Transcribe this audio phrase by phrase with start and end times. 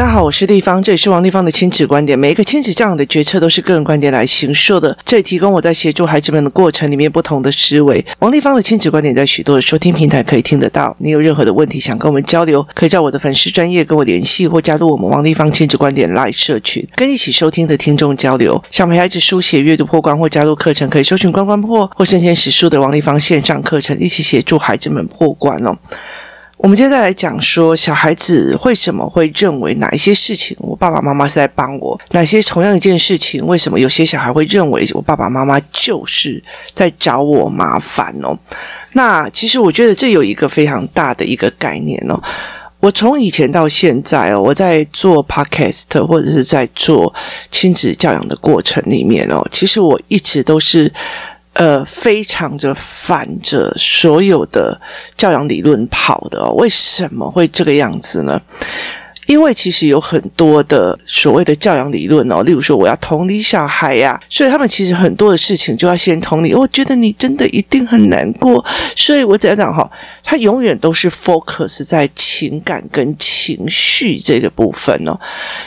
[0.00, 2.18] 大家好，我是丽芳，这里是王立芳的亲子观点。
[2.18, 8.02] 每一个亲子教养的决策都是个人观点来形塑的，这里提供我在协助孩子们的过程里面不同的思维。
[8.20, 10.96] 王立芳的亲子观点在许多的收听平台可以听得到。
[11.00, 18.64] 你有任何的问题想跟我们交流，可以在我的粉丝专业跟我联系，或加入我们王立芳亲子观点 Live 社群，跟一起收听的听众交流。
[18.70, 25.76] 想陪孩子书写阅读破关或加入课程，可以搜寻关关破或生鲜识书的王立芳线上课程，一起协助孩子们破关哦。
[26.62, 31.98] 我们接下来讲说，小孩子为什么会认为哪一些事情我爸爸妈妈是在帮我？
[32.10, 36.42] 哪些同样一件事情，为什么有些小孩会认为我爸爸妈妈就是
[36.74, 38.38] 在找我麻烦哦？
[38.92, 42.22] 那其实我觉得这有一个非常大的一个概念哦。
[42.80, 47.12] 我从以前到现在哦，我在做 podcast 或者是在做
[47.50, 50.92] 亲子教养的过程里面哦，其实我一直都是。
[51.54, 54.80] 呃，非常的反着所有的
[55.16, 58.40] 教养理论跑的，为什么会这个样子呢？
[59.30, 66.52] 因为其实有很多的所谓的教养理论哦，例如说我要同理小孩呀、所以他们其实很多的事情就要先同理。
[66.52, 68.64] 我觉得你真的一定很难过，
[68.96, 69.88] 所以我怎样讲哈，
[70.24, 75.16] 他永远都是 focus 在情感跟情绪这个部分哦，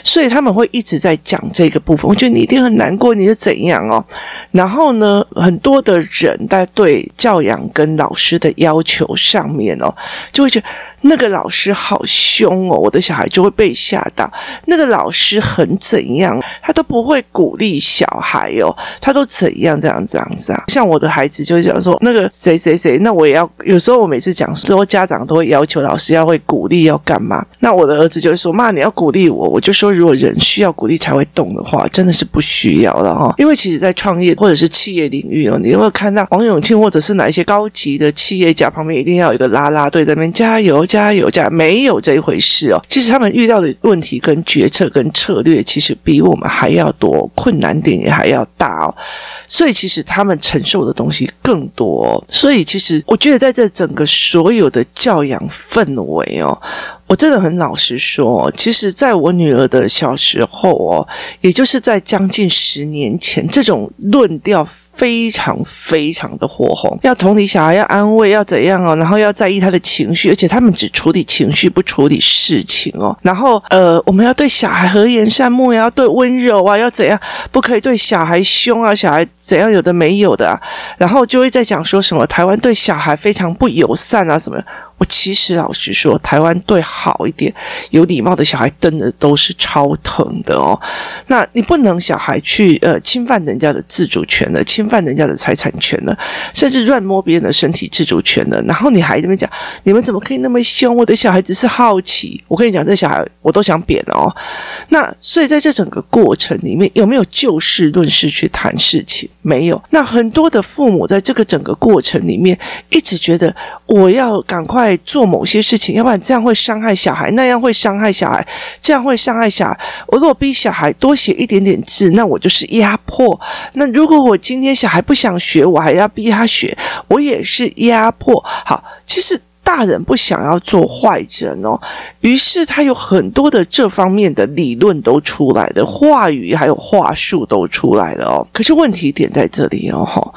[0.02, 2.06] 所以他们会一直在讲这个部分。
[2.06, 4.04] 我觉得你一定很难过，你是怎样哦？
[4.50, 9.90] 然后呢，很多的人在对教养跟老师的要求上面哦，
[10.30, 10.66] 就会觉得。
[11.06, 14.30] 那个老师好凶哦，我的小孩就会被吓到。
[14.66, 20.64] 那个老师很怎样，他都不会鼓励小孩哦，他都怎样这样这样子啊？
[20.68, 23.48] 像我的孩子就讲说，那个谁谁谁，那我也要。
[23.64, 27.44] 有时候我每次讲说，家长都会要求老师要会鼓励，要干嘛？
[27.60, 29.48] 那我的儿子就会说，妈，你要鼓励我。
[29.48, 33.34] 我就说，如果人需要鼓励才会动的话，真的是不需要了哈。
[33.36, 40.86] 因为其实，在创业或者是企业领域哦，你有没有看到王永庆或者是哪一些高级的企业家旁边一定要有一个啦啦队在那边加油。
[40.94, 41.28] 加油！
[41.28, 42.80] 加没有这一回事哦。
[42.88, 48.94] 其实他们遇到的问题跟决策跟策略，其实比我们还要多，困难点也还要大哦。
[49.48, 52.24] 所以其实他们承受的东西更多。
[52.28, 56.56] 所以其实我觉得，在这整个所有的教养氛围哦。
[57.06, 61.06] 我真的很老实说，其实在我女儿的小时候哦，
[61.42, 64.66] 也就是在将近十年前，这种论调
[64.96, 73.16] 非常非常的火红，要同理小孩，要安慰，要怎样哦，然后要在意他的情绪，而且他们只处理情绪，不处理事情哦。
[73.22, 77.18] 然后呃，我们要对小孩和颜善目，要对温柔啊，要怎样，
[77.50, 80.54] 不可以对小孩凶啊，小孩怎样有的没有的啊，
[80.96, 84.62] 然后就会在讲说什么台湾对小孩非常不友善啊什么。
[84.96, 87.52] 我其实老实说，台湾对好一点、
[87.90, 90.80] 有礼貌的小孩，真的都是超疼的哦。
[91.26, 96.14] 那你不能小孩去呃侵犯人家的自主权的，侵侵犯人家的财产权了，
[96.52, 98.60] 甚至乱摸别人的身体自主权了。
[98.64, 99.48] 然后你还这么讲，
[99.84, 100.94] 你们怎么可以那么凶？
[100.94, 102.42] 我的小孩只是好奇。
[102.46, 104.30] 我跟你讲，这小孩我都想扁哦。
[104.90, 109.26] 那所以在这整个过程里面，有没有就事论事去谈事情？
[109.40, 109.82] 没有。
[109.88, 112.58] 那很多的父母在这个整个过程里面，
[112.90, 113.54] 一直觉得
[113.86, 114.98] 我要赶快。
[115.04, 118.44] 做某些事情，要不然这样会伤害小孩，那样会伤害小孩，
[118.80, 119.78] 这样会伤害小孩。
[120.08, 123.38] 我如果逼小孩多写一点点字，那我就是压迫。
[123.74, 126.76] 那如果我今天小孩不想学，我还要逼他学，
[127.08, 128.42] 我也是压迫。
[128.44, 131.80] 好，其实大人不想要做坏人哦，
[132.20, 138.46] 于是他有很多的这方面的理论都出来的，话语还有话术都出来了哦。
[138.52, 140.34] 可是问题点在这里哦，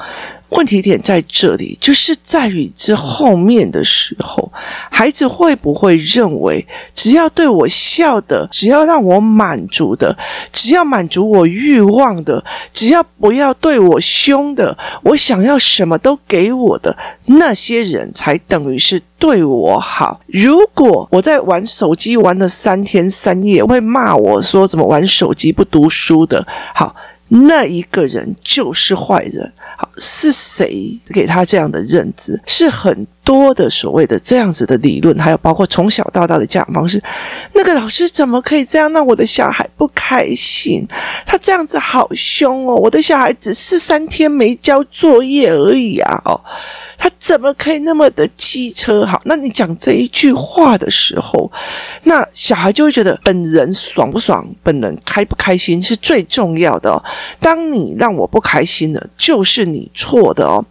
[0.50, 4.50] 问题点在这里，就是在于这后面的时候，
[4.90, 10.16] 孩子会不会认为，只要对我笑的，只要让我满足的，
[10.50, 12.42] 只要满足我欲望的，
[12.72, 20.20] 只要不要对我凶的，我想要什么都给我的那些人，才等于是对我好。
[20.26, 26.94] 如果我在玩手机玩了三天三夜，会骂我说怎么玩手机不读书的，好。
[27.30, 32.40] 那一个人就是坏人，好，是谁给他这样的认知？
[32.46, 37.02] 是很多的所谓的这样子的理论，还有包括从小到大的教养方式。
[37.52, 40.86] 那个老师怎么可以这样让我的小孩不开心？
[41.26, 42.74] 他这样子好凶哦！
[42.74, 46.20] 我的小孩只是三天没交作业而已啊！
[46.24, 46.40] 哦。
[47.00, 49.06] 他怎么可以那么的机车？
[49.06, 51.48] 好，那你讲这一句话的时候，
[52.02, 57.00] 那小孩就会觉得本人爽不爽，本人开不开心是最重要的哦。
[57.38, 60.64] 当你让我不开心的，就是你错的哦。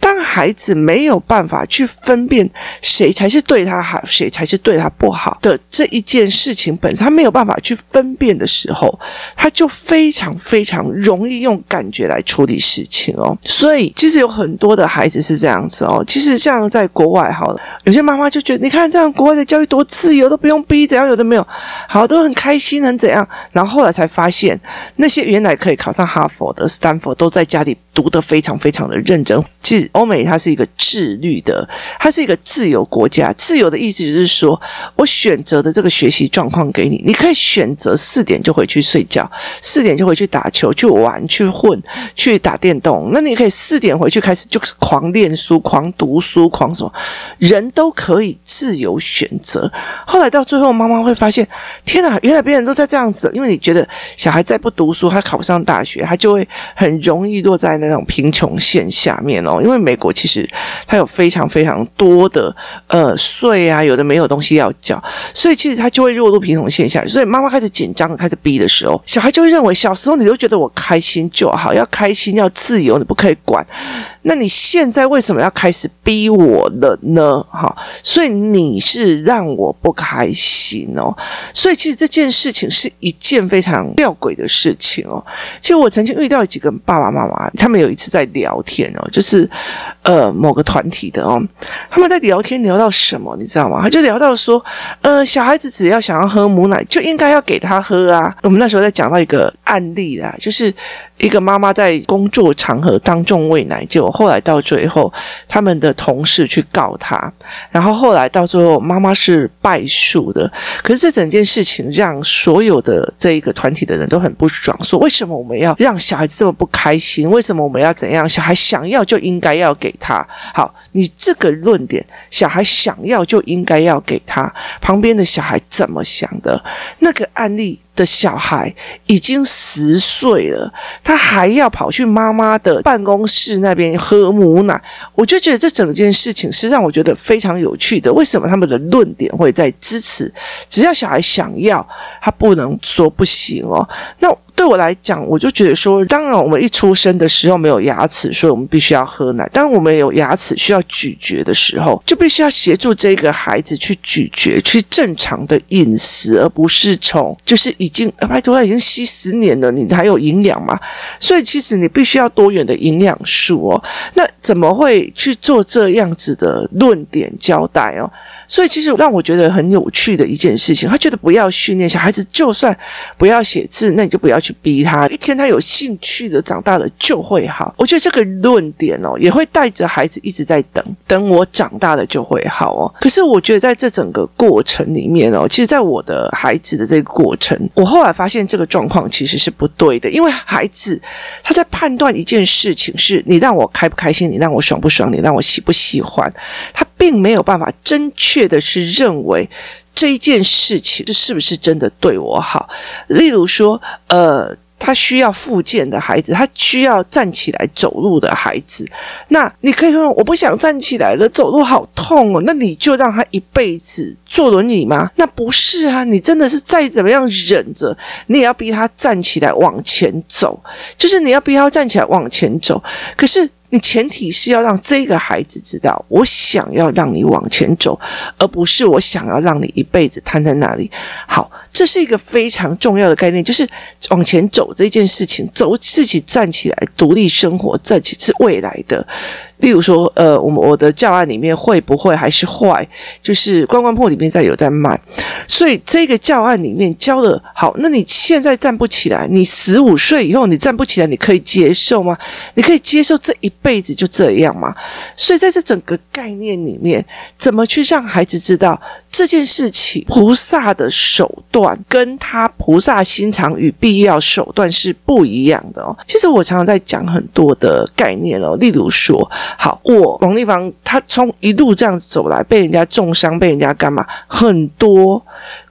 [0.00, 2.48] 当孩子没有办法去分辨
[2.80, 8.98] 谁才是对他好，谁才是对他不好的这一件事情本身，他没有办法去分辨的时候，
[9.36, 13.36] 他就非常非常容易用感觉来处理事情哦。
[13.42, 16.04] 所以，其实有很多的孩子是这样子哦。
[16.06, 21.46] 其实像在国外，好了，有些妈妈就觉得，你看这样国外的教育多自由，都不用逼，怎样有的没有，
[21.88, 23.26] 好，都很开心，很怎样。
[23.52, 24.58] 然后后来才发现，
[24.96, 29.42] 那些原来可以考上哈佛的、斯坦福，都在家里读得非常非常的认真。
[29.68, 31.68] 其实欧美它是一个自律的，
[32.00, 33.30] 它是一个自由国家。
[33.34, 34.58] 自由的意思就是说，
[34.96, 39.30] 我选择的这个学习状况给你，你可以选择四点就回去睡觉，
[39.60, 41.78] 四点就回去打球、去玩、去混、
[42.14, 43.10] 去打电动。
[43.12, 46.90] 那你可以四点回去开始就是狂练书、狂读书、狂什么，
[47.36, 49.70] 人都可以自由选择。
[50.06, 51.46] 后来到最后，妈妈会发现，
[51.84, 53.30] 天哪，原来别人都在这样子。
[53.34, 53.86] 因为你觉得
[54.16, 59.57] 小孩再不读书，他考不上大学，他就会很容易落在那种贫穷线下面哦。
[59.62, 60.48] 因为美国其实
[60.86, 62.54] 它有非常非常多的
[62.86, 65.02] 呃税啊，有的没有东西要缴，
[65.32, 67.04] 所以其实他就会落入贫穷线下。
[67.06, 73.64] 所以妈妈开始紧张，开始逼的时候，小孩就会认为小时候你都觉得我开心就好，要开心要自由，你不可以管。
[74.22, 77.42] 那你现在为什么要开始逼我了呢？
[77.50, 81.16] 哈，所以你是让我不开心哦。
[81.54, 85.24] 所以其实这件事情是一件非常吊诡的事情哦。
[85.62, 89.47] 其实我曾经遇到几个爸爸妈妈，他们有一次在聊天哦，就是
[90.02, 91.42] 呃某个团体的哦，
[91.90, 93.80] 他们在聊天聊到什么，你知道吗？
[93.82, 94.64] 他就聊到说，
[95.02, 98.34] 呃，小孩子只要想要喝母奶，就应该要给他喝啊。
[98.42, 100.72] 我们那时候在讲到一个案例啦，就是。
[101.18, 105.12] 一个妈妈在工作场合当众喂奶，结果后来到最后，
[105.46, 107.32] 他们的同事去告他，
[107.70, 110.50] 然后后来到最后，妈妈是败诉的。
[110.82, 117.28] 可是这整件事情让所有的这一个团体的人都很不爽，说为什么我们要让小孩子这么不开心？
[117.28, 118.28] 为什么我们要怎样？
[118.28, 120.26] 小孩想要就应该要给他。
[120.54, 124.52] 好，你这个论点，小孩想要就应该要给他。
[124.80, 126.62] 旁边的小孩怎么想的？
[127.00, 127.78] 那个案例。
[127.98, 128.72] 的小孩
[129.06, 130.72] 已经十岁了，
[131.02, 134.80] 他还要跑去妈妈的办公室那边喝母奶，
[135.14, 138.12] 我就觉得这整件事情是让我觉得非常有趣的。
[138.12, 140.32] 为什么他们的论点会在支持？
[140.68, 141.86] 只要小孩想要，
[142.22, 143.86] 他不能说不行哦。
[144.20, 144.28] 那。
[144.58, 149.48] 对我来讲，我就觉得说，当然我们一出生的时候没有牙齿，所以我们必须要喝奶。
[149.52, 160.76] 当我们有牙齿需要咀嚼的时候，就必须要协助这个孩子去咀嚼，去正常的饮食，而不是从就是已经拜托他已经吸十年了，你还有营养吗？
[161.20, 163.84] 所以其实你必须要多元的营养素哦。
[164.14, 168.10] 那怎么会去做这样子的论点交代哦？
[168.48, 172.76] 所以其实让我觉得很有趣的一件事情，他觉得不要训练小孩子，就算
[173.18, 175.06] 不要写字，那你就不要去逼他。
[175.08, 177.74] 一天他有兴趣的，长大了就会好。
[177.76, 182.94] 我觉得这个论点哦，也会带着孩子一直在等，等我长大了就会好哦。
[182.98, 190.98] 可是我觉得在这整个过程里面哦，其实在我的孩子的这个过程，我后来发现这个状况其实是不对的，因为孩子
[191.44, 196.32] 他在判断一件事情是你让我开不开心，你让我爽不爽，你让我喜不喜欢，
[196.72, 198.37] 他并没有办法正确。
[198.38, 199.48] 确的是认为
[199.92, 202.68] 这一件事情这是不是真的对我好？
[203.08, 208.88] 例如说，呃，他需要复健的孩子，他需要站起来走路的孩子，
[209.30, 215.10] 那你可以说我不想站起来了，走路好痛哦，那你就让他一辈子坐轮椅吗？
[215.16, 217.96] 那不是啊，你真的是再怎么样忍着，
[218.28, 220.56] 你也要逼他站起来往前走，
[220.96, 222.80] 就是你要逼他站起来往前走，
[223.16, 223.50] 可是。
[223.70, 227.98] 你前提是要让这个孩子知道，我想要让你往前走，
[228.38, 230.90] 而不是我想要让你一辈子瘫在那里。
[231.26, 233.68] 好，这是一个非常重要的概念，就是
[234.10, 239.06] 往前走这件事情，走自己站起来，独立生活，站起是未来的。
[239.58, 242.86] 例如说，呃，我们我的教案里面会不会还是坏？
[243.22, 244.98] 就是观光破里面在有在卖，
[245.46, 247.74] 所以这个教案里面教的好。
[247.78, 252.16] 那你现在站不起来，你十五岁以后你站不起来，你可以接受吗？
[252.54, 254.74] 你可以接受这一辈子就这样吗？
[255.16, 257.04] 所以在这整个概念里面，
[257.36, 258.80] 怎么去让孩子知道？
[259.10, 265.96] 这件事情，菩萨的手段跟他菩萨心肠与必要手段是不一样的哦。
[266.06, 275.24] 其实我常常在讲很多的概念哦，例如说，好，我王丽芳，他从一路这样子走来，被人家重伤，被人家干嘛很多。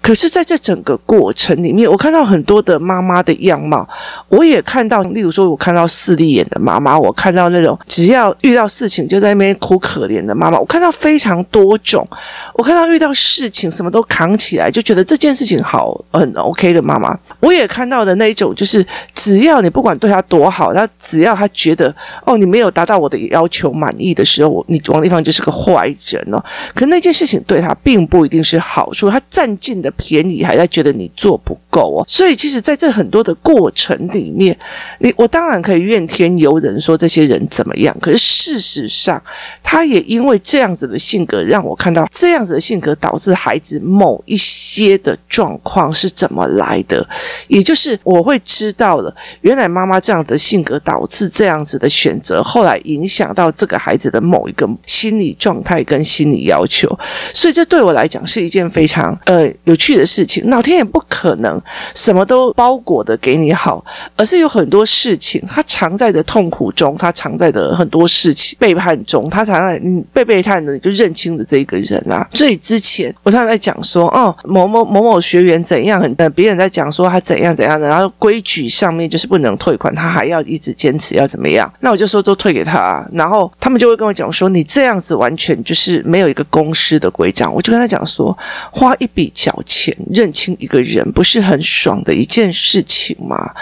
[0.08, 3.86] 可是，在这整个过程里面，我看到很多的妈妈的样貌，
[4.30, 12.08] 我也看到，例如说，我看到势利眼的妈妈，我看到那种只要遇到事情就在那边哭可怜的妈妈，我看到非常多种，
[12.54, 21.94] 我看到遇到事情什么都扛起来，就觉得这件事情好很 OK 的妈妈，我也看到的那一种，就是只要你不管对她多好，她只要她觉得
[22.26, 26.42] 哦，你没有达到我的要求满意的时候，我你王丽芳就是个坏人哦。
[26.74, 29.94] 可那件事情对她并不一定是好处，她占尽的。
[29.98, 34.58] 便宜还在觉得你做不够哦，所以其实在这很多的过程里面，
[35.00, 37.96] 你我当然可以怨天尤人，说这些人怎么样。
[38.00, 39.22] 可是事实上，
[39.62, 47.08] 他也因为这样子的性格，让我看到这样子的性格导致孩子某一些的状况是怎么来的。
[47.48, 56.88] 也就是我会知道了，原来妈妈这样的性格导致这样子的选择，后来影响到这个孩子的某一个心理状态跟心理要求。
[57.34, 59.88] 所以这对我来讲是一件非常呃有趣。
[59.88, 61.58] 去的事情，老天也不可能
[61.96, 63.82] 什么都包裹的给你好，
[64.18, 72.28] 而是有很多事情，他藏在的痛苦中，他藏在的很多事情背叛中，他藏在你被背叛的，就认清的这一个人啊。
[72.34, 88.38] 所以之前我常常在讲说，哦，某某某某学员怎样，很，别人在讲说他怎样怎样的，然后规矩上面就是不能退款，他还要一直坚持要怎么样，那我就说都退给他啊，然后他们就会跟我讲说，你这样子完全就是没有一个公司的规章，我就跟他讲说，
[88.70, 89.56] 花一笔缴。
[89.68, 93.54] 前认清一个人不是很爽的一件事情吗？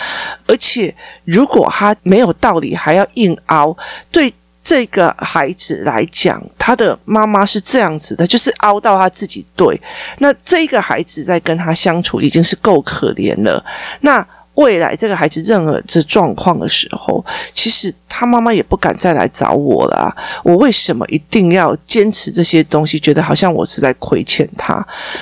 [0.48, 0.94] 而且
[1.26, 3.76] 如果他没有道理还要硬凹，
[4.12, 4.32] 对
[4.64, 9.82] 这个孩子来讲，他的妈妈是这样子的，就是凹到他自己对。
[10.20, 13.64] 那这个孩子在跟他相处已经是够可怜了。
[14.02, 17.94] 那未来这个孩子任何这状况的时候，其实。
[18.18, 20.16] 他妈妈也不敢再来找我了。
[20.42, 22.98] 我为什么一定要坚持这些东西？
[22.98, 24.74] 觉得好像我是在亏欠他。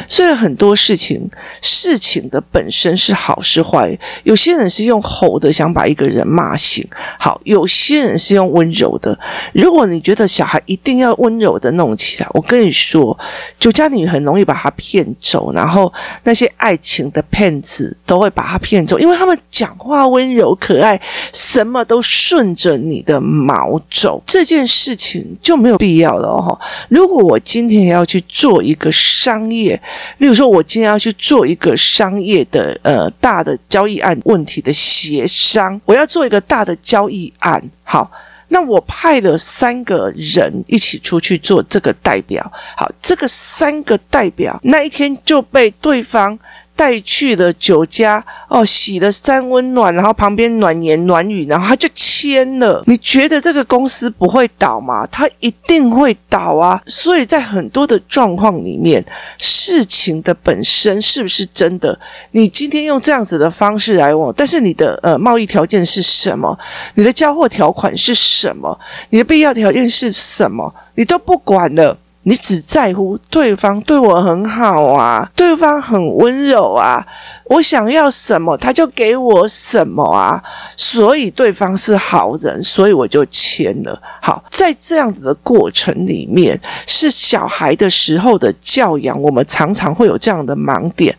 [0.07, 1.27] 所以很多事情，
[1.59, 3.97] 事情的本身是好是坏。
[4.21, 9.17] 有些人是用吼的想把一个人骂醒，好；有些人是用温柔的。
[9.53, 13.17] 如果你觉得小孩一定要温柔的弄起来，我跟你说，
[13.57, 15.91] 酒家女很容易把他骗走，然后
[16.25, 21.01] 那些爱情的骗子都会把他骗走，因为他们讲话温柔可爱，
[21.33, 22.82] 什么都顺着。
[22.89, 26.59] 你的毛走这件事情就没有必要了哈。
[26.89, 29.81] 如果我今天要去做一个商业，
[30.17, 38.11] 例如说，我今天要去做一个商业的呃大的交易案问题的协商，我要做一个大的交易案，好，
[38.49, 46.37] 那我派了三个人一起出去做这个代表，好，这个三个代表那一天就被对方。
[46.75, 52.83] 带去了酒家哦，洗了三温暖，然后旁边暖言暖语，然后他就签了。
[52.87, 55.07] 你觉得这个公司不会倒吗？
[55.07, 56.81] 他一定会倒啊！
[56.85, 59.03] 所以在很多的状况里面，
[59.37, 61.97] 事情的本身是不是真的？
[62.31, 66.57] 你今天用这样子的方式来问，但是你的呃贸易条件是什么？
[66.95, 68.77] 你的交货条款是什么？
[69.09, 70.73] 你的必要条件是什么？
[70.95, 71.97] 你都不管了。
[72.23, 77.05] 你只在乎对方对我很好啊，对方很温柔啊，
[77.45, 80.41] 我想要什么他就给我什么啊，
[80.77, 84.01] 所以对方是好人，所以我就签了。
[84.21, 91.15] 好，在这样子的过程里面，是小孩的时候的教养，我们常常会有这样的盲点。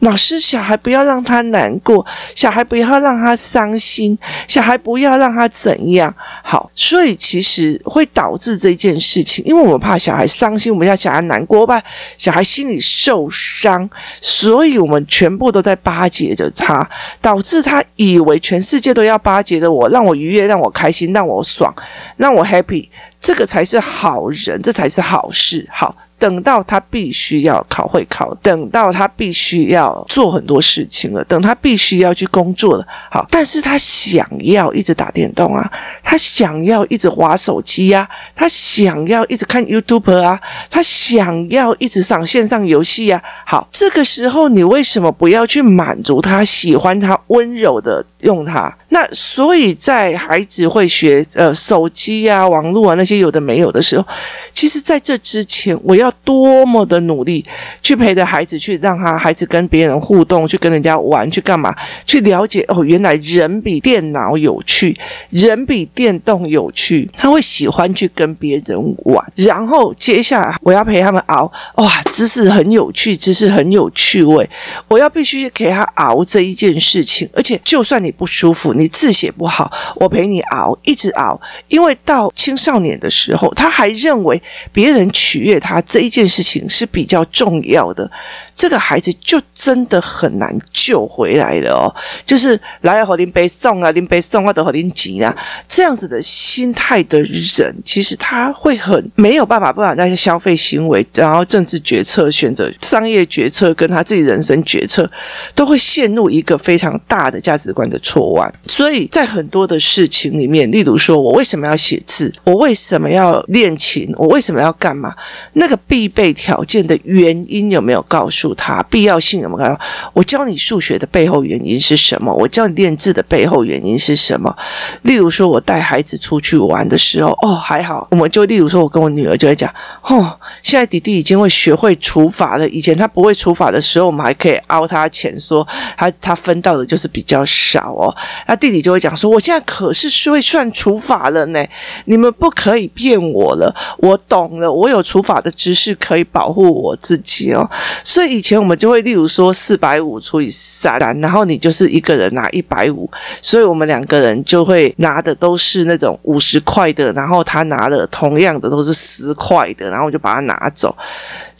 [0.00, 2.04] 老师，小孩不要让他难过，
[2.34, 6.14] 小孩不要让他伤心，小孩不要让他怎样。
[6.42, 11.80] 好，所以其实会导致这件事情，因为我们怕小孩伤心，我们要小孩难过，怕
[12.16, 13.88] 小孩心里受伤，
[14.20, 16.88] 所以我们全部都在巴结着他，
[17.20, 21.74] 导致他以为全世界都要巴结着我，让我愉悦，让我开心，让我爽，
[22.16, 22.88] 让我 happy，
[23.20, 25.68] 这个才是好人，这才是好事。
[25.70, 25.94] 好。
[26.20, 35.72] 等到他必须要考会考，等到他必须要做很多事情了，等他必须要去工作了，好，但是他想要一直打电动啊，
[36.04, 48.70] 他想要一直滑手机啊，他想要一直看 YouTube 啊，他想要一直上线上游戏啊，好，这个时候你为什么不要去满足他，喜欢他温柔的用他？
[48.90, 54.06] 那所以在孩子会学呃手机啊、网络啊那些有的没有的时候，
[54.52, 56.09] 其实在这之前我要。
[56.10, 57.44] 要多么的努力
[57.80, 61.74] 去陪着孩子，去让他孩子跟别人互动，去跟人家玩，去干嘛？
[62.04, 64.98] 去了解哦，原来人比电脑有趣，
[65.30, 69.32] 人比电动有趣，他会喜欢去跟别人玩。
[69.36, 74.48] 然后接下来我要陪他们熬，哇，知识很有趣，知识很有趣味，
[74.88, 77.28] 我要必须给他熬这一件事情。
[77.32, 84.40] 而且就算你不舒服，你字写不好，我陪你熬，一直熬，因为到青少年的时候，他还认为
[84.72, 88.10] 别人取悦他这一件事情是比较重要的。
[88.54, 91.94] 这个孩子就真的很难救回来了哦，
[92.26, 95.34] 就是来和您背诵啊，您背诵啊，都和林急啊，
[95.68, 105.10] 这样子的心态的人，其实他会很没有办法，不管那些消费行为，然后政治决策、选择商业决策，跟他自己人生决策，
[105.54, 108.40] 都会陷入一个非常大的价值观的错误。
[108.64, 115.14] 所以在很多的事情里面，例如说我为什么要写字，我为什么要练琴，我为什么要干嘛，
[115.54, 118.54] 那个必备条件的原因有没有告诉？
[118.54, 119.84] 他必要性有没有告诉他？
[120.12, 122.32] 我教你数学的背后原因是什么？
[122.32, 124.56] 我教你练字的背后原因是什么？
[125.02, 129.68] 例如说，我带孩子出去玩的时候，哦，还好，我们就例如说，我跟我女儿就会讲，
[130.02, 132.68] 哦，现在弟弟已经会学会除法了。
[132.68, 135.66] 以前他不会除法的时候，我们还可以凹他钱，说
[135.96, 138.14] 他他分到的就是比较少哦。
[138.46, 141.60] 那弟弟就会讲说，我现在可是会算除法了呢，
[142.04, 147.70] 你们不可以骗我了，我懂了，我有除法的知识是可以保护我自己哦，
[148.02, 148.30] 所以。
[148.30, 153.10] 以前我们就会，例如说四百五除以三，然后你就是一个人拿一百五，
[153.42, 160.96] 所以我们两个人就会拿的都是那种五十块的，然后他拿了同样的都是十块的，然后我就把它拿走。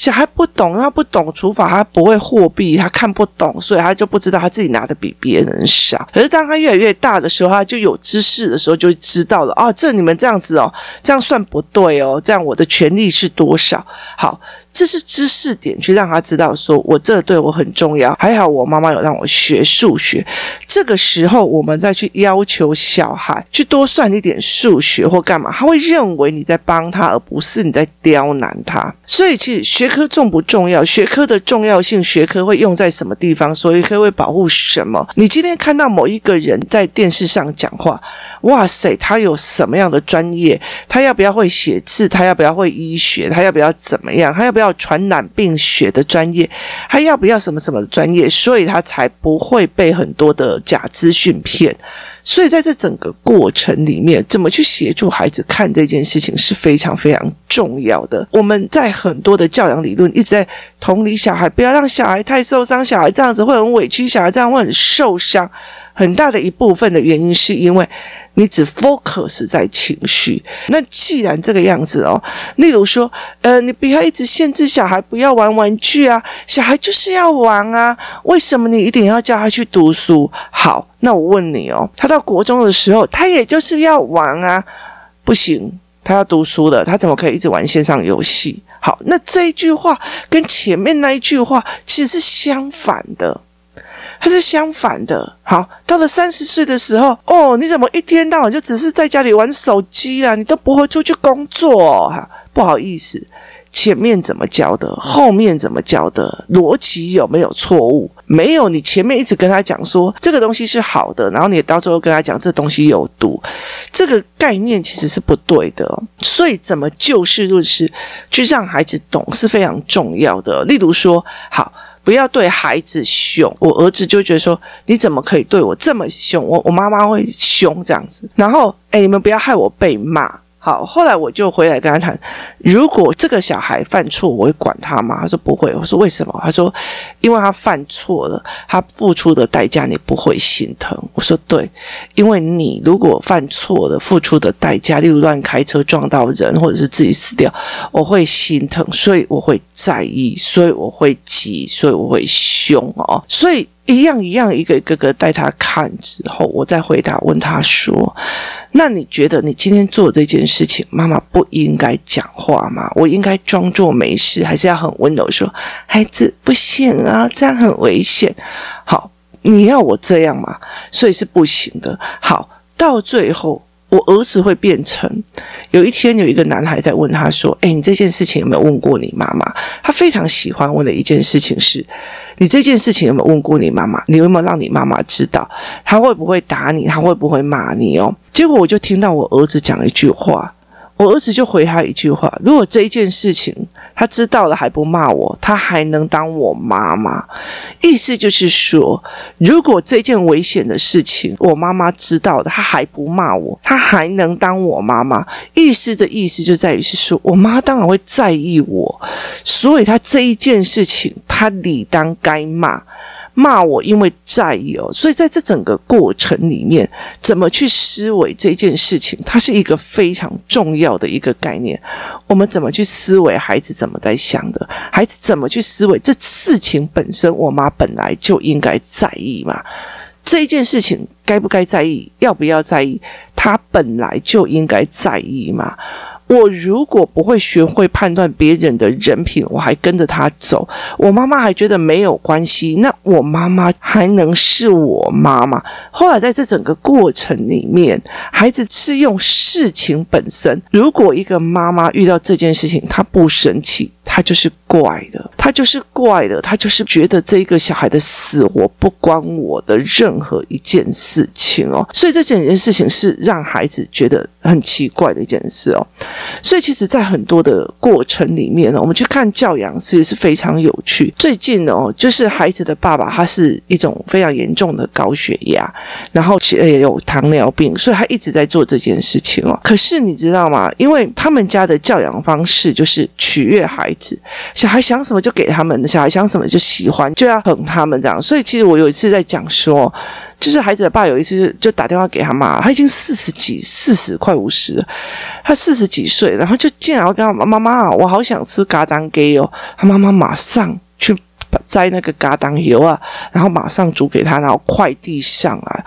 [0.00, 6.08] 小孩不懂，他不懂除法，他不会货币，他看不懂，所以他就不知道他自己拿的比别人少。
[6.10, 13.86] 可是当他越来越大的时候，他就有知识的时候，就知道了哦，这你们这样子哦，这样算不对哦，这样我的权利是多少？
[14.16, 14.40] 好。
[14.72, 18.16] 这是知识点，去让他知道说，我这对我很重要。
[18.18, 20.24] 还好我妈妈有让我学数学。
[20.66, 28.94] 这个时候，我们再去要求小孩去多算一点数学或干嘛，他会认为你在帮他，而不是你在刁难他。
[29.04, 30.84] 所以，其实学科重不重要？
[30.84, 33.54] 学科的重要性，学科会用在什么地方？
[33.54, 35.06] 所以，学科会保护什么？
[35.16, 38.00] 你今天看到某一个人在电视上讲话，
[38.42, 40.58] 哇塞，他有什么样的专业？
[40.88, 42.08] 他要不要会写字？
[42.08, 43.28] 他要不要会医学？
[43.28, 44.32] 他要不要怎么样？
[44.32, 44.59] 他要不要？
[44.60, 46.48] 要传染病学的专业，
[46.88, 48.28] 还要不要什么什么的专业？
[48.28, 51.74] 所以他才不会被很多的假资讯骗。
[52.22, 58.28] 所以在这整个过程里面，怎么去协助孩子看这件事情是非常非常重要的。
[58.30, 60.46] 我们在很多的教养理论一直在
[60.78, 65.50] 同理小孩，不要让小孩太受伤，小孩这样子会很委屈，小孩这样会很受伤。
[65.92, 67.88] 很大的一部分的原因是因为。
[68.40, 72.18] 你只 focus 在情绪，那既然这个样子哦，
[72.56, 73.10] 例如说，
[73.42, 80.30] 呃，你不要一直限制小孩不要玩玩具啊，小孩就是要玩啊，为什么你一定要叫他去读书？
[80.50, 84.64] 好，那我问你哦，他到国中的时候，他也就是要玩啊，
[85.22, 85.70] 不行，
[86.02, 88.62] 他要读书的，他怎么可以一直玩线上游戏？
[88.80, 93.38] 好，那这一句话跟前面那一句话其实是相反的。
[94.20, 95.36] 它是相反的。
[95.42, 100.34] 好，到了三十岁的时候，哦，你怎么一天到晚就只是在家里玩手机啊？
[100.34, 102.08] 你都不会出去工作？
[102.10, 103.20] 哈，不好意思，
[103.72, 108.10] 前面怎么教的，后面怎么教的，逻辑有没有错误？
[108.26, 113.42] 没有，你前面一直跟他讲说这个东西是好的，然后你到最后跟他讲这东西有毒，
[113.90, 116.02] 这个概念其实是不对的。
[116.20, 117.90] 所以，怎么就事论事
[118.30, 120.62] 去让孩子懂是非常重要的。
[120.64, 121.72] 例如说，好。
[122.10, 126.44] 不要对孩子凶，我儿子就觉得说，你怎么可以对我这么凶？
[126.44, 130.28] 我我妈妈会凶这样子，然后诶，你们不要害我被骂。
[130.62, 132.20] 好，后来我就回来跟他谈，
[132.58, 135.20] 如果这个小孩犯错，我会管他吗？
[135.22, 135.74] 他说不会。
[135.74, 136.40] 我说为什么？
[136.44, 136.72] 他说
[137.20, 140.94] 因为他犯错了，他付出的代价你不会心疼。
[141.14, 141.66] 我说对，
[142.14, 147.50] 因为你如果犯错了，付出的代价，例如乱开车撞到人，或者是自己死掉，
[147.90, 153.66] 我会心疼，所以我会在意，所以我会急，所以我会凶哦，所以。
[153.90, 158.14] 一样一样，一个一个个带他看之后，我再回答问他说
[158.72, 162.88] ：“那你觉得你今天做这件事情，妈妈不应该讲话吗？
[162.94, 165.52] 我应该装作没事，还是要很温柔说，
[165.86, 168.32] 孩子不行啊，这样很危险。
[168.84, 169.10] 好，
[169.42, 170.56] 你要我这样吗？
[170.92, 171.98] 所以是不行的。
[172.20, 175.10] 好，到最后，我儿子会变成
[175.72, 179.44] 有一天有一个男孩在问他说：‘诶，你这件事情有没有问过你妈妈？’
[179.82, 181.84] 他非常喜欢问的一件事情是。”
[182.40, 184.02] 你这件事情有没有问过你妈妈？
[184.06, 185.46] 你有没有让你妈妈知道？
[185.84, 186.86] 她会不会打你？
[186.86, 188.14] 她会不会骂你哦？
[188.30, 190.50] 结果我就听到我儿子讲一句话，
[191.00, 193.54] 我儿子就回他一句话：如果这一件事情
[193.94, 197.24] 他知道了还不骂我，他还能当我妈妈？
[197.80, 199.02] 意思就是说，
[199.38, 205.26] 如果这件危险的事情我妈妈知道了，他还不骂我，他还能当我妈妈？
[205.54, 209.00] 意思的意思就在于是说，我妈当然会在意我，
[209.42, 212.82] 所以他这一件事情，他理当该骂。
[213.40, 216.86] 骂我，因为在意哦，所以在这整个过程里面，
[217.22, 221.80] 怎么去思维这件事情，它是一个非常重要的一个概念。
[222.26, 229.64] 我们怎么去思维孩子怎么在想的，孩子怎么去思维这事情本身，我妈本来就应该在意嘛。
[230.22, 233.00] 这一件事情该不该在意，要不要在意，
[233.34, 235.74] 他本来就应该在意嘛。
[236.30, 240.66] 我如果不会学会判断别人的人品，我还跟着他走，
[240.96, 245.60] 我妈妈还觉得没有关系，那我妈妈还能是我妈妈？
[245.90, 250.62] 后来在这整个过程里面，孩子是用事情本身。
[250.70, 253.90] 如果一个妈妈遇到这件事情，她不生气。
[254.12, 265.86] 他就是怪的，他就是怪的，他就是觉得这个小孩的死活不关我的任何一件事情哦，所以这整件事情是让孩子觉得很奇怪的一件事哦。
[266.42, 271.14] 所以其实，在很多的过程里面呢，我们去看教养，其实是非常有趣。
[271.16, 275.72] 最近哦，就是孩子的爸爸，他是一种非常严重的高血压，
[276.10, 279.58] 然后也有糖尿病，所以他一直在做这件事情哦。
[279.62, 280.68] 可是你知道吗？
[280.76, 283.99] 因为他们家的教养方式就是取悦孩子。
[284.54, 288.20] 小孩想什么就给他们，小孩想什么就喜欢，就要哄他们这样。
[288.20, 289.92] 所以其实我有一次在讲说，
[290.38, 294.84] 就是孩子的爸有一次就打电话给他妈，他已经四十几、四十快五十，
[295.44, 301.16] 他四十几岁，然后就进来跟他妈妈妈，我好想吃咖当鸡哦，他妈妈马上去
[301.64, 303.00] 摘那个咖当油啊，
[303.32, 305.84] 然后马上煮给他，然后快递上来。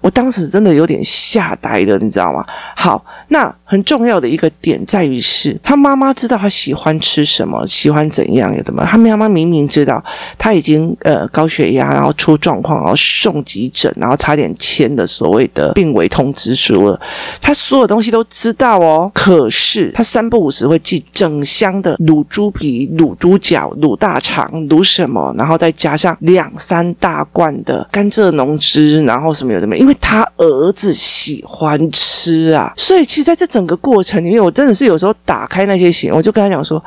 [0.00, 2.44] 我当时真的有点吓呆了，你知道吗？
[2.74, 8.86] 好，那很重要的一个点在于是，他妈妈知道他喜欢吃什么，喜欢怎样，有的吗？
[8.88, 10.02] 他妈妈明明知道
[10.38, 17.00] 他已经呃高血压，然后出状况，然后送急诊，然后差点签的所谓的病危通知书了，
[17.40, 19.10] 他所有东西都知道哦。
[19.14, 29.96] 可是他三不五时会寄整箱的卤猪皮、卤猪脚、卤大肠、卤什么，然后再加上两三大罐的甘蔗浓汁，然后什么有的没，因为。
[30.00, 36.82] 他儿子喜欢吃啊，所以其实在这整个过程里面，我真的是有时候打开那些行，我就跟他讲说。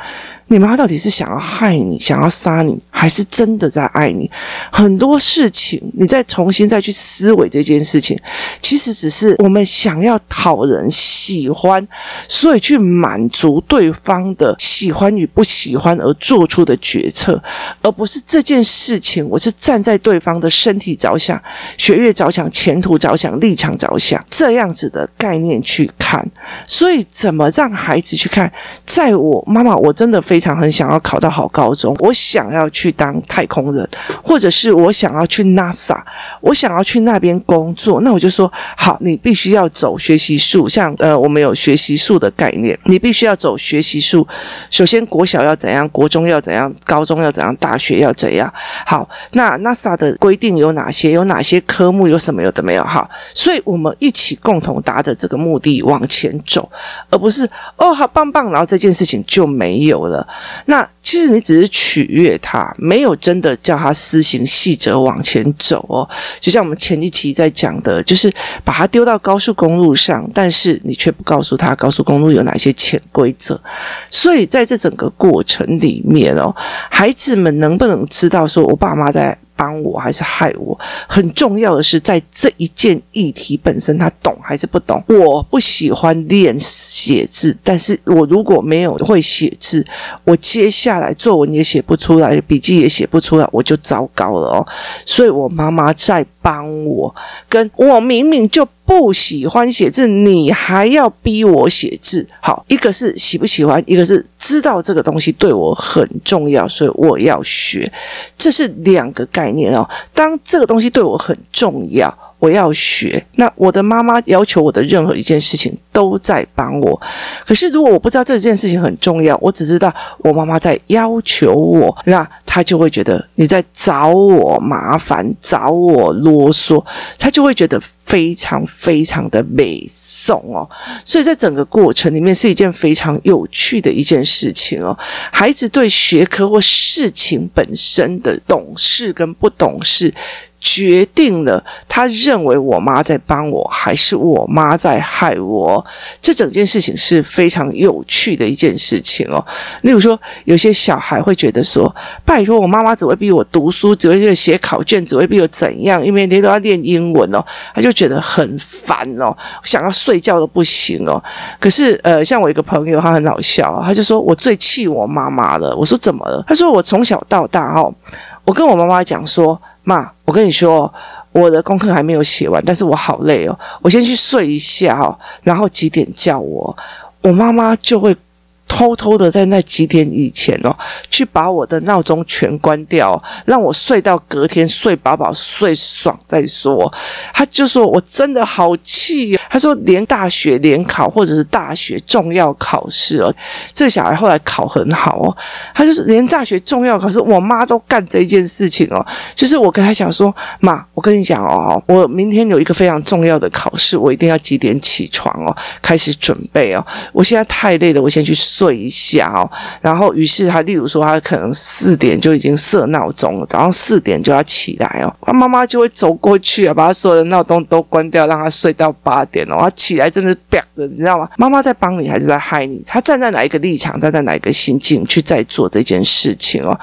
[0.51, 4.29] 你妈到底是想要害你，想要杀你，还是真的在爱你？
[4.71, 8.19] 很多事情，你再重新再去思维这件事情，
[8.59, 11.87] 其实只是我们想要讨人喜欢，
[12.27, 17.39] 所以去满足对方的喜欢与不喜欢而做出的决策，
[17.83, 21.39] 而不是这件事情，我是站在对方的身体着想、
[21.77, 26.27] 学业着想、前途着想、立场着想这样子的概念去看。
[26.65, 28.51] 所以，怎么让孩子去看？
[28.83, 30.38] 在我妈妈，我真的非。
[30.39, 33.85] 非常很想要考到好高中，我想要去当太空人，
[34.23, 36.01] 或者是我想要去 NASA，
[36.39, 37.99] 我想要去那边工作。
[37.99, 44.25] 那我就说好，你必须要走学习术，像呃，我们有学习术的概念，你必须要走学习术。
[44.71, 48.49] 首先，国小要怎样，国中要怎样，高中要怎样，大学要怎样。
[48.85, 51.11] 好，那 NASA 的规定有哪些？
[51.11, 52.07] 有哪些科目？
[52.07, 52.41] 有什么？
[52.41, 52.83] 有的没有？
[52.85, 56.71] 好，所以我们一起共同达着这个目的往前走，
[57.09, 57.43] 而不是
[57.75, 60.25] 哦，好棒棒，然后这件事情就没有了。
[60.65, 66.07] 那其实你只是取悦他，没有真的叫他施行细则往前走哦。
[66.39, 68.31] 就像我们前一期在讲的，就是
[68.63, 73.59] 把他丢到高速公路上，但是你却不告诉他高速公路有哪些潜规则。
[74.09, 76.55] 所以在这整个过程里面哦，
[76.89, 80.79] 孩子们能不能知道说，我爸妈在帮我还是害我？
[81.05, 85.03] 很重要的是，在这一件议题本身，他懂还是不懂？
[85.09, 89.85] 我不喜欢练写字，但是我如果没有会写字，
[90.23, 94.67] 我接下来作文也写不出来，笔记也写不出来，我就糟糕了哦。
[95.05, 97.13] 所以我妈妈在帮我，
[97.47, 102.27] 跟我明明就不喜欢写字，你还要逼我写字。
[102.41, 107.91] 好，一个是喜不喜欢，一个是知道这个东西对我很重要，所以我要学，
[108.35, 109.87] 这是两个概念哦。
[110.11, 112.11] 当这个东西对我很重要。
[112.39, 113.23] 我要学。
[113.35, 116.99] 那我的妈妈要求我的任何一件事情都在帮我。
[117.45, 126.83] 可是如果我不知道这件事情很重要，我只知道我妈妈在要求我，那她就会觉得你在找我麻烦，找我啰嗦，
[127.17, 130.67] 她就会觉得非常非常的美送哦。
[131.03, 134.97] 所以在整个过程里面是一件非常有趣的一件事情哦。
[135.31, 140.13] 孩子对学科或事情本身的懂事跟不懂事。
[140.59, 145.83] 决定了他认为我妈在帮我，还是我妈在害我。
[146.21, 149.43] 这整件事情是非常有趣的一件事情哦。
[149.81, 151.93] 例如说，有些小孩会觉得说
[152.25, 156.05] ：“拜托，我妈妈只会逼我读书，只会写考卷，只会逼我怎样？
[156.05, 157.43] 因为每天都要练英文哦。”
[157.73, 161.21] 他就觉得很烦哦，想要睡觉都不行哦。
[161.59, 165.75] 可是，呃，像我一个朋友，他很好笑，他就说我最气我妈妈了。
[165.75, 166.43] 我说怎么了？
[166.47, 167.93] 他说我从小到大哦，
[168.43, 169.59] 我跟我妈妈讲说。
[169.89, 170.93] 妈，我跟你说，
[171.31, 176.77] 我的功课还没有写完，但是我好累哦，我先去睡一下哦，然后几点叫我，
[177.21, 178.15] 我妈妈就会。
[178.69, 180.73] 偷偷的在那几点以前哦，
[181.09, 186.89] 去把我的闹钟全关掉，让我睡到隔天睡饱饱睡爽再说。
[187.33, 193.33] 他就说我真的好气，他说连大学联考或者是大学重要考试哦，
[193.73, 195.35] 这个小孩后来考很好哦，
[195.73, 199.05] 他就是连大学重要考试，我妈都干这件事情哦。
[199.33, 206.85] 就是我跟他讲说，妈，我跟你讲哦，我明天有一个非常重要的考试，我一定要几点起床哦，开始准备哦。
[207.11, 215.15] 我现在太累了，我先去睡一下哦，然后于是他，例如说，他可能四点就已经设闹钟了，早上四点就要起来哦。
[215.21, 219.55] 他妈妈就会走过去啊，把他所有的闹钟都关掉，让他睡到八点哦。
[219.61, 221.29] 他起来真的是啪的，你知道吗？
[221.37, 222.83] 妈妈在帮你还是在害你？
[222.85, 226.77] 他站在哪一个立场，站在哪一个心境去在做这件事情哦？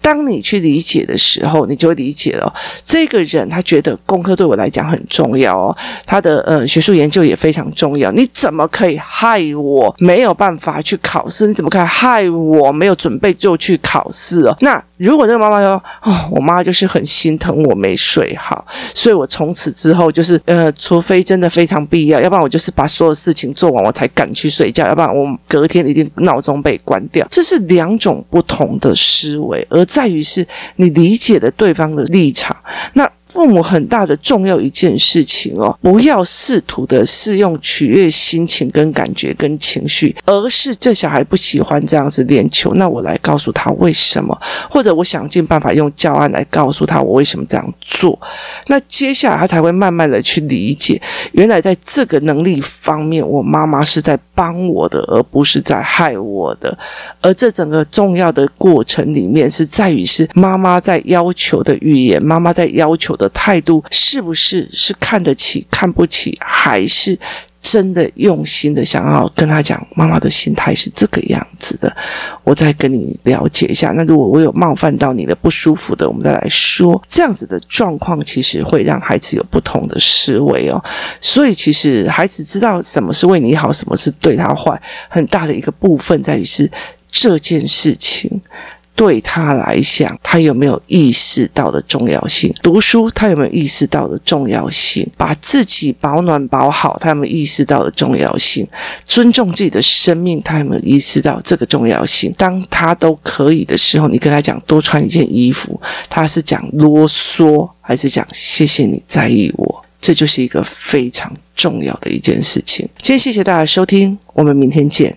[0.00, 2.50] 当你去理解的时候，你就会理解了。
[2.82, 8.10] 这个人他觉得功课对我来讲很重要哦，他的呃学术研究也非常重要。
[8.12, 11.17] 你怎么可以害我没有办法去考？
[11.18, 14.56] 考试，你怎么可以害我没有准备就去考试哦？
[14.60, 27.26] 那如果这个妈妈说，哦，我妈就是很心疼我没睡好，所以我从此之后就是，呃，除非真的非常必要，要不然我就是把所有事情做完，我才敢去睡觉，要不然我隔天一定闹钟被关掉。
[27.28, 32.56] 这是两种不同的思维，而在于是你理解了对方的立场，
[32.92, 33.10] 那。
[33.28, 44.36] 父母很大的重要一件事情哦，不要试图的是用取悦心情跟感觉跟情绪，而是这小孩不喜欢这样子练球，那我来告诉他为什么，
[44.70, 48.18] 或者我想尽办法用教案来告诉他我为什么这样做，
[48.66, 51.00] 那接下来他才会慢慢的去理解，
[51.32, 56.76] 原来在这个能力方面，我妈妈是在帮我的，而不是在害我的，
[57.20, 67.18] 而这整个重要的过程里面是在于是妈妈在要求的语言，妈妈在要求的态度是不是是看得起、看不起，还是
[67.60, 69.84] 真的用心的想要跟他讲？
[69.94, 71.94] 妈妈的心态是这个样子的，
[72.44, 73.90] 我再跟你了解一下。
[73.90, 77.02] 那如果我有冒犯到你的不舒服的，我们再来说。
[77.08, 80.82] 这样子的状况其实会让孩子有不同的思维哦。
[81.20, 86.70] 所以其实孩子知道什么是为你好，什么是对他坏，很大的一个部分在于是
[87.10, 88.40] 这件事情。
[88.98, 92.52] 对他来讲，他有没有意识到的重要性？
[92.60, 95.08] 读书，他有没有意识到的重要性？
[95.16, 98.66] 把自己保暖保好，他有没有意识到的重要性？
[99.04, 102.34] 尊重自己的生命，他有没有意识到这个重要性？
[102.36, 105.80] 当他都可以的时候，你跟他讲多穿一件衣服，
[106.10, 109.84] 他是讲啰嗦，还是讲谢谢你在意我？
[110.00, 112.88] 这就是一个非常重要的一件事情。
[113.00, 115.16] 今天谢谢大家收听，我们明天见。